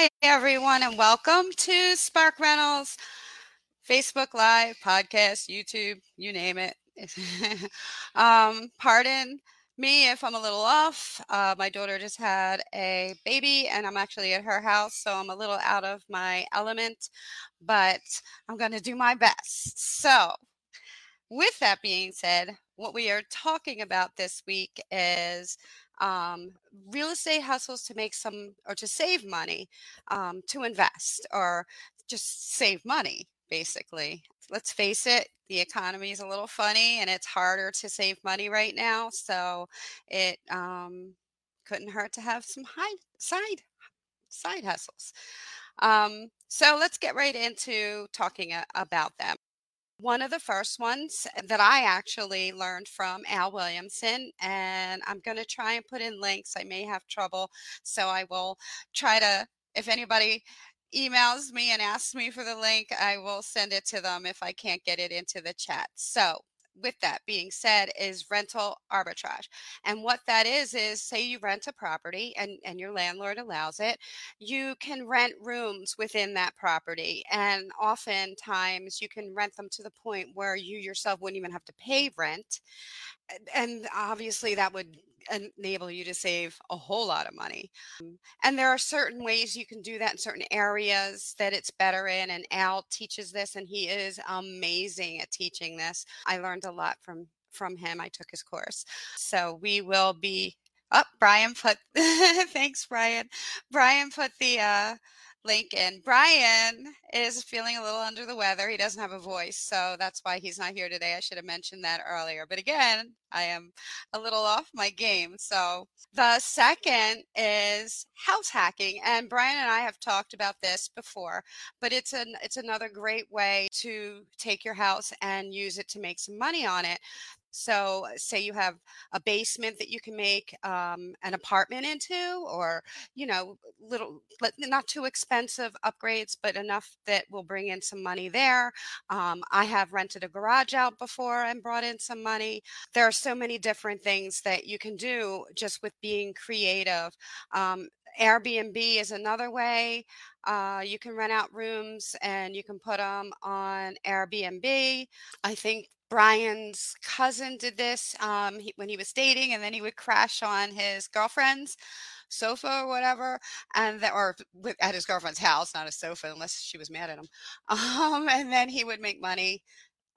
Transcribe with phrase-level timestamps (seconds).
[0.00, 2.96] Hi, everyone, and welcome to Spark Rentals
[3.86, 6.74] Facebook Live, podcast, YouTube, you name it.
[8.14, 9.38] um, pardon
[9.76, 11.22] me if I'm a little off.
[11.28, 15.28] Uh, my daughter just had a baby, and I'm actually at her house, so I'm
[15.28, 17.10] a little out of my element,
[17.60, 18.00] but
[18.48, 20.00] I'm going to do my best.
[20.00, 20.30] So,
[21.30, 25.56] with that being said, what we are talking about this week is
[26.00, 26.50] um,
[26.90, 29.68] real estate hustles to make some or to save money
[30.10, 31.66] um, to invest or
[32.08, 34.22] just save money basically.
[34.50, 38.48] Let's face it the economy is a little funny and it's harder to save money
[38.48, 39.68] right now so
[40.06, 41.12] it um,
[41.66, 43.62] couldn't hurt to have some high side
[44.28, 45.12] side hustles.
[45.80, 49.36] Um, so let's get right into talking about them
[50.00, 55.36] one of the first ones that I actually learned from Al Williamson, and I'm going
[55.36, 56.54] to try and put in links.
[56.58, 57.50] I may have trouble,
[57.82, 58.58] so I will
[58.94, 60.42] try to, if anybody
[60.96, 64.42] emails me and asks me for the link, I will send it to them if
[64.42, 65.88] I can't get it into the chat.
[65.94, 66.38] So,
[66.82, 69.48] with that being said is rental arbitrage
[69.84, 73.80] and what that is is say you rent a property and and your landlord allows
[73.80, 73.98] it
[74.38, 79.90] you can rent rooms within that property and oftentimes you can rent them to the
[79.90, 82.60] point where you yourself wouldn't even have to pay rent
[83.54, 84.96] and obviously that would
[85.58, 87.70] enable you to save a whole lot of money.
[88.00, 91.70] Um, and there are certain ways you can do that in certain areas that it's
[91.70, 92.30] better in.
[92.30, 96.04] And Al teaches this, and he is amazing at teaching this.
[96.26, 98.00] I learned a lot from from him.
[98.00, 98.84] I took his course.
[99.16, 100.56] So we will be
[100.92, 101.06] up.
[101.10, 101.78] Oh, Brian put
[102.50, 103.28] thanks, Brian.
[103.70, 104.94] Brian put the uh
[105.44, 106.02] Lincoln.
[106.04, 108.68] Brian is feeling a little under the weather.
[108.68, 111.14] He doesn't have a voice, so that's why he's not here today.
[111.16, 112.44] I should have mentioned that earlier.
[112.48, 113.72] But again, I am
[114.12, 115.36] a little off my game.
[115.38, 121.42] So the second is house hacking, and Brian and I have talked about this before,
[121.80, 126.00] but it's an it's another great way to take your house and use it to
[126.00, 126.98] make some money on it.
[127.50, 128.74] So, say you have
[129.12, 132.82] a basement that you can make um, an apartment into, or
[133.14, 134.22] you know, little
[134.58, 138.72] not too expensive upgrades, but enough that will bring in some money there.
[139.08, 142.62] Um, I have rented a garage out before and brought in some money.
[142.94, 147.10] There are so many different things that you can do just with being creative.
[147.52, 147.88] Um,
[148.20, 150.04] Airbnb is another way.
[150.46, 155.06] Uh, you can rent out rooms and you can put them on Airbnb.
[155.44, 159.82] I think Brian's cousin did this um, he, when he was dating, and then he
[159.82, 161.76] would crash on his girlfriend's
[162.28, 163.38] sofa or whatever,
[163.74, 167.10] and that or with, at his girlfriend's house, not a sofa, unless she was mad
[167.10, 167.28] at him.
[167.70, 169.62] Um, and then he would make money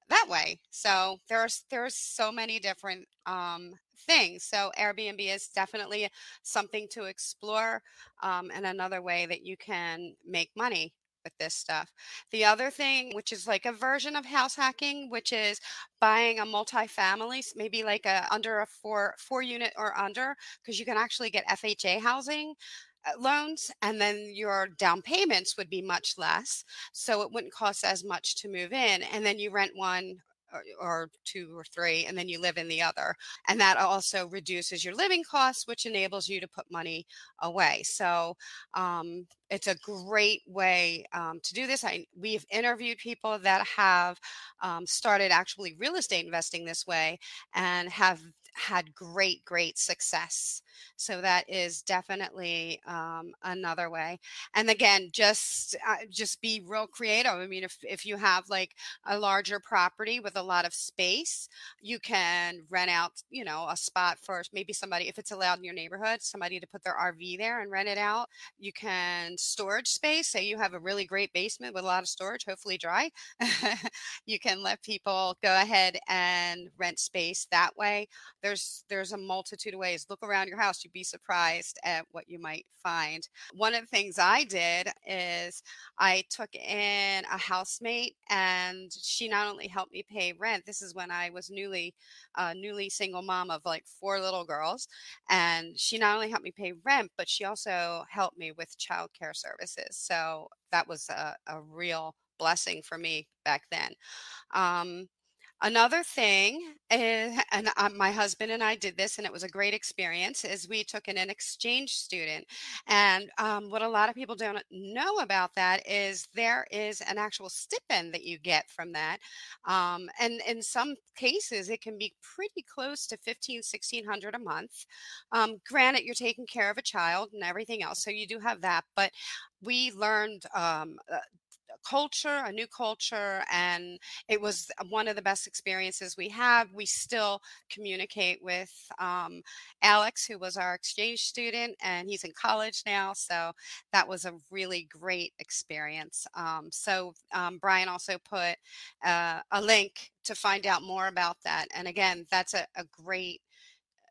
[0.09, 0.59] that way.
[0.71, 3.71] So there's there's so many different um,
[4.07, 4.43] things.
[4.43, 6.09] So Airbnb is definitely
[6.43, 7.81] something to explore,
[8.21, 10.93] um, and another way that you can make money
[11.23, 11.91] with this stuff.
[12.31, 15.59] The other thing, which is like a version of house hacking, which is
[16.01, 20.85] buying a multifamily, maybe like a under a four four unit or under, because you
[20.85, 22.53] can actually get FHA housing
[23.05, 26.63] uh, loans and then your down payments would be much less
[26.93, 30.15] so it wouldn't cost as much to move in and then you rent one
[30.79, 33.15] or, two or three, and then you live in the other.
[33.47, 37.05] And that also reduces your living costs, which enables you to put money
[37.41, 37.81] away.
[37.83, 38.35] So
[38.73, 41.83] um, it's a great way um, to do this.
[41.83, 44.19] I, we've interviewed people that have
[44.61, 47.19] um, started actually real estate investing this way
[47.53, 48.21] and have
[48.53, 50.61] had great, great success.
[50.95, 54.19] So that is definitely um, another way.
[54.55, 57.31] And again, just uh, just be real creative.
[57.33, 58.71] I mean, if if you have like
[59.05, 61.47] a larger property with a lot of space,
[61.81, 65.63] you can rent out, you know, a spot for maybe somebody if it's allowed in
[65.63, 68.29] your neighborhood, somebody to put their RV there and rent it out.
[68.59, 70.27] You can storage space.
[70.27, 73.09] Say you have a really great basement with a lot of storage, hopefully dry.
[74.25, 78.07] you can let people go ahead and rent space that way
[78.43, 80.05] there's there's a multitude of ways.
[80.09, 83.27] Look around your house, you'd be surprised at what you might find.
[83.53, 85.63] One of the things I did is
[85.97, 90.65] I took in a housemate, and she not only helped me pay rent.
[90.65, 91.95] This is when I was newly
[92.35, 94.87] uh, newly single mom of like four little girls,
[95.29, 99.09] and she not only helped me pay rent, but she also helped me with child
[99.17, 99.97] care services.
[99.97, 103.91] So that was a, a real blessing for me back then.
[104.53, 105.07] Um,
[105.63, 109.47] Another thing, is, and uh, my husband and I did this, and it was a
[109.47, 112.45] great experience, is we took in an exchange student.
[112.87, 117.17] And um, what a lot of people don't know about that is there is an
[117.17, 119.19] actual stipend that you get from that.
[119.65, 124.85] Um, and in some cases, it can be pretty close to 15, 1600 a month.
[125.31, 128.59] Um, granted, you're taking care of a child and everything else, so you do have
[128.61, 128.83] that.
[128.97, 129.11] But
[129.61, 131.19] we learned um, uh,
[131.87, 136.65] culture, a new culture, and it was one of the best experiences we had.
[136.73, 139.41] We still communicate with um,
[139.81, 143.13] Alex, who was our exchange student, and he's in college now.
[143.13, 143.51] So
[143.91, 146.25] that was a really great experience.
[146.35, 148.55] Um, so um, Brian also put
[149.05, 151.67] uh, a link to find out more about that.
[151.75, 153.41] And again, that's a, a great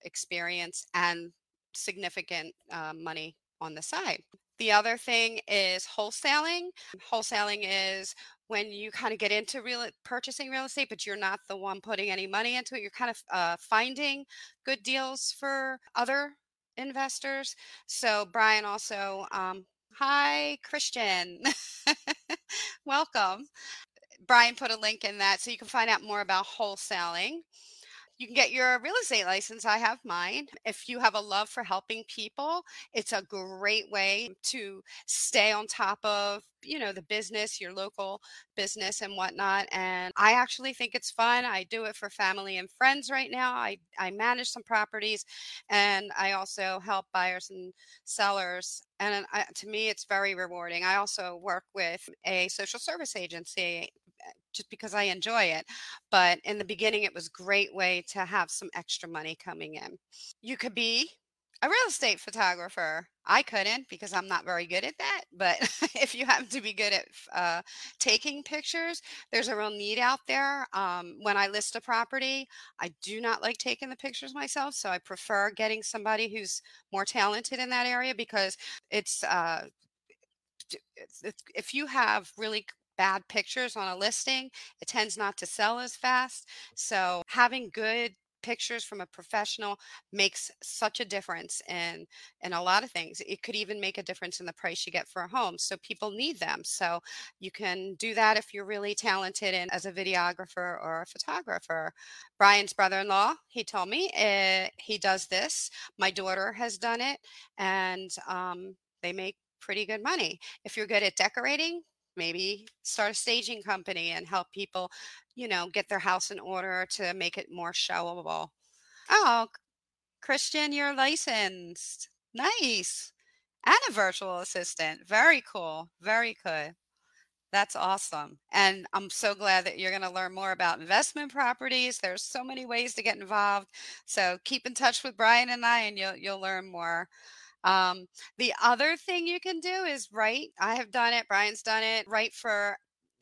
[0.05, 1.33] experience and
[1.75, 4.23] significant uh, money on the side.
[4.59, 6.69] The other thing is wholesaling.
[7.11, 8.15] Wholesaling is
[8.49, 11.81] when you kind of get into real purchasing real estate, but you're not the one
[11.81, 12.83] putting any money into it.
[12.83, 14.25] You're kind of uh, finding
[14.65, 16.35] good deals for other
[16.77, 17.57] investors.
[17.87, 19.65] So Brian also, um,
[19.99, 21.41] hi Christian,
[22.85, 23.47] welcome.
[24.27, 27.41] Brian put a link in that so you can find out more about wholesaling.
[28.23, 29.65] You can get your real estate license.
[29.65, 30.47] I have mine.
[30.65, 32.63] If you have a love for helping people,
[32.95, 38.21] it's a great way to stay on top of, you know, the business, your local
[38.55, 39.67] business and whatnot.
[39.73, 41.45] And I actually think it's fun.
[41.45, 43.55] I do it for family and friends right now.
[43.55, 45.25] I, I manage some properties
[45.69, 47.73] and I also help buyers and
[48.05, 48.83] sellers.
[49.01, 50.85] And I, to me, it's very rewarding.
[50.85, 53.91] I also work with a social service agency
[54.53, 55.67] just because I enjoy it.
[56.11, 59.75] But in the beginning, it was a great way to have some extra money coming
[59.75, 59.99] in.
[60.41, 61.09] You could be
[61.63, 63.07] a real estate photographer.
[63.25, 65.23] I couldn't because I'm not very good at that.
[65.33, 65.59] But
[65.95, 67.63] if you happen to be good at uh,
[68.01, 69.01] taking pictures,
[69.31, 70.67] there's a real need out there.
[70.73, 72.49] Um, when I list a property,
[72.81, 74.75] I do not like taking the pictures myself.
[74.75, 76.61] So I prefer getting somebody who's
[76.93, 78.57] more talented in that area because
[78.91, 79.67] it's, uh,
[80.97, 81.23] it's
[81.55, 82.67] if you have really
[82.97, 84.51] bad pictures on a listing,
[84.81, 86.49] it tends not to sell as fast.
[86.75, 89.79] So having good pictures from a professional
[90.13, 92.07] makes such a difference in
[92.43, 94.93] in a lot of things it could even make a difference in the price you
[94.93, 96.99] get for a home so people need them so
[97.41, 101.93] you can do that if you're really talented and as a videographer or a photographer
[102.39, 107.19] brian's brother-in-law he told me uh, he does this my daughter has done it
[107.59, 111.81] and um, they make pretty good money if you're good at decorating
[112.17, 114.91] maybe start a staging company and help people,
[115.35, 118.49] you know, get their house in order to make it more showable.
[119.11, 119.49] Oh,
[120.23, 122.09] Christian, you're licensed.
[122.35, 123.13] Nice.
[123.67, 125.07] And a virtual assistant.
[125.07, 125.91] Very cool.
[126.01, 126.75] Very good.
[127.53, 128.39] That's awesome.
[128.53, 131.99] And I'm so glad that you're going to learn more about investment properties.
[131.99, 133.69] There's so many ways to get involved.
[134.07, 137.09] So keep in touch with Brian and I and you'll you'll learn more.
[137.65, 138.07] Um,
[138.39, 140.49] the other thing you can do is write.
[140.61, 141.29] I have done it.
[141.29, 142.07] Brian's done it.
[142.09, 142.77] Write for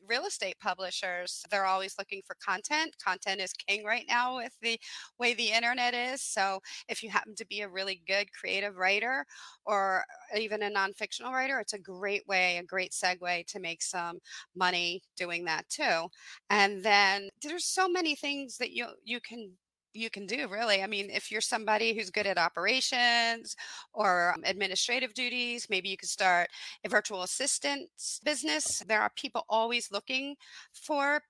[0.07, 4.79] real estate publishers they're always looking for content content is king right now with the
[5.19, 6.59] way the internet is so
[6.89, 9.25] if you happen to be a really good creative writer
[9.65, 10.03] or
[10.37, 14.17] even a nonfictional writer it's a great way a great segue to make some
[14.55, 16.07] money doing that too
[16.49, 19.51] and then there's so many things that you you can
[19.93, 20.83] you can do really.
[20.83, 23.55] I mean if you're somebody who's good at operations
[23.93, 26.49] or administrative duties maybe you could start
[26.83, 27.89] a virtual assistant
[28.23, 28.83] business.
[28.87, 30.35] There are people always looking
[30.73, 31.21] for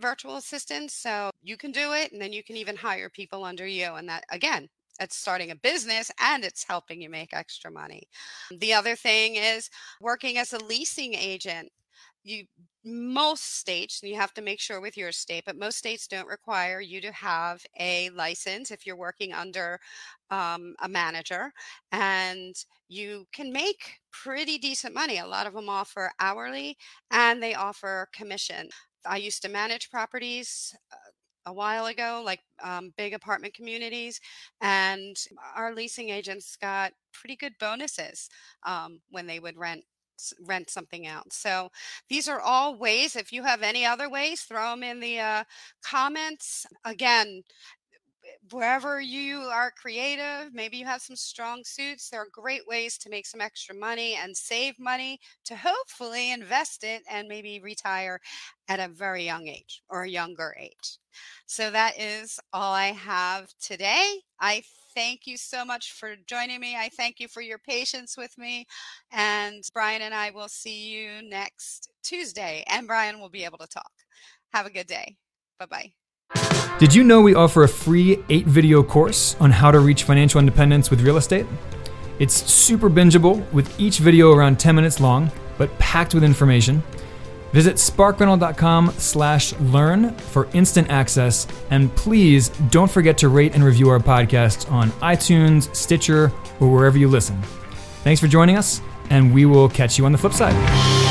[0.00, 3.66] virtual assistants so you can do it and then you can even hire people under
[3.66, 4.68] you and that again
[5.00, 8.02] it's starting a business and it's helping you make extra money.
[8.58, 9.70] The other thing is
[10.00, 11.70] working as a leasing agent
[12.24, 12.44] you
[12.84, 16.80] most states you have to make sure with your state but most states don't require
[16.80, 19.78] you to have a license if you're working under
[20.30, 21.52] um, a manager
[21.92, 22.54] and
[22.88, 25.18] you can make pretty decent money.
[25.18, 26.76] A lot of them offer hourly
[27.10, 28.68] and they offer commission.
[29.06, 30.96] I used to manage properties uh,
[31.46, 34.20] a while ago, like um, big apartment communities,
[34.60, 35.16] and
[35.56, 38.28] our leasing agents got pretty good bonuses
[38.64, 39.84] um, when they would rent
[40.44, 41.32] rent something out.
[41.32, 41.70] So
[42.08, 43.16] these are all ways.
[43.16, 45.44] If you have any other ways, throw them in the uh,
[45.82, 46.66] comments.
[46.84, 47.42] Again,
[48.50, 53.10] wherever you are creative, maybe you have some strong suits, there are great ways to
[53.10, 58.20] make some extra money and save money to hopefully invest it and maybe retire
[58.68, 60.98] at a very young age or a younger age.
[61.46, 64.20] So that is all I have today.
[64.40, 64.62] I
[64.94, 66.76] thank you so much for joining me.
[66.76, 68.66] I thank you for your patience with me.
[69.10, 73.66] And Brian and I will see you next Tuesday, and Brian will be able to
[73.66, 73.92] talk.
[74.52, 75.16] Have a good day.
[75.58, 76.01] Bye bye.
[76.78, 80.40] Did you know we offer a free eight video course on how to reach financial
[80.40, 81.46] independence with real estate?
[82.18, 86.82] It's super bingeable with each video around 10 minutes long, but packed with information.
[87.52, 91.46] Visit sparkrental.com slash learn for instant access.
[91.70, 96.96] And please don't forget to rate and review our podcast on iTunes, Stitcher, or wherever
[96.96, 97.40] you listen.
[98.02, 101.01] Thanks for joining us, and we will catch you on the flip side.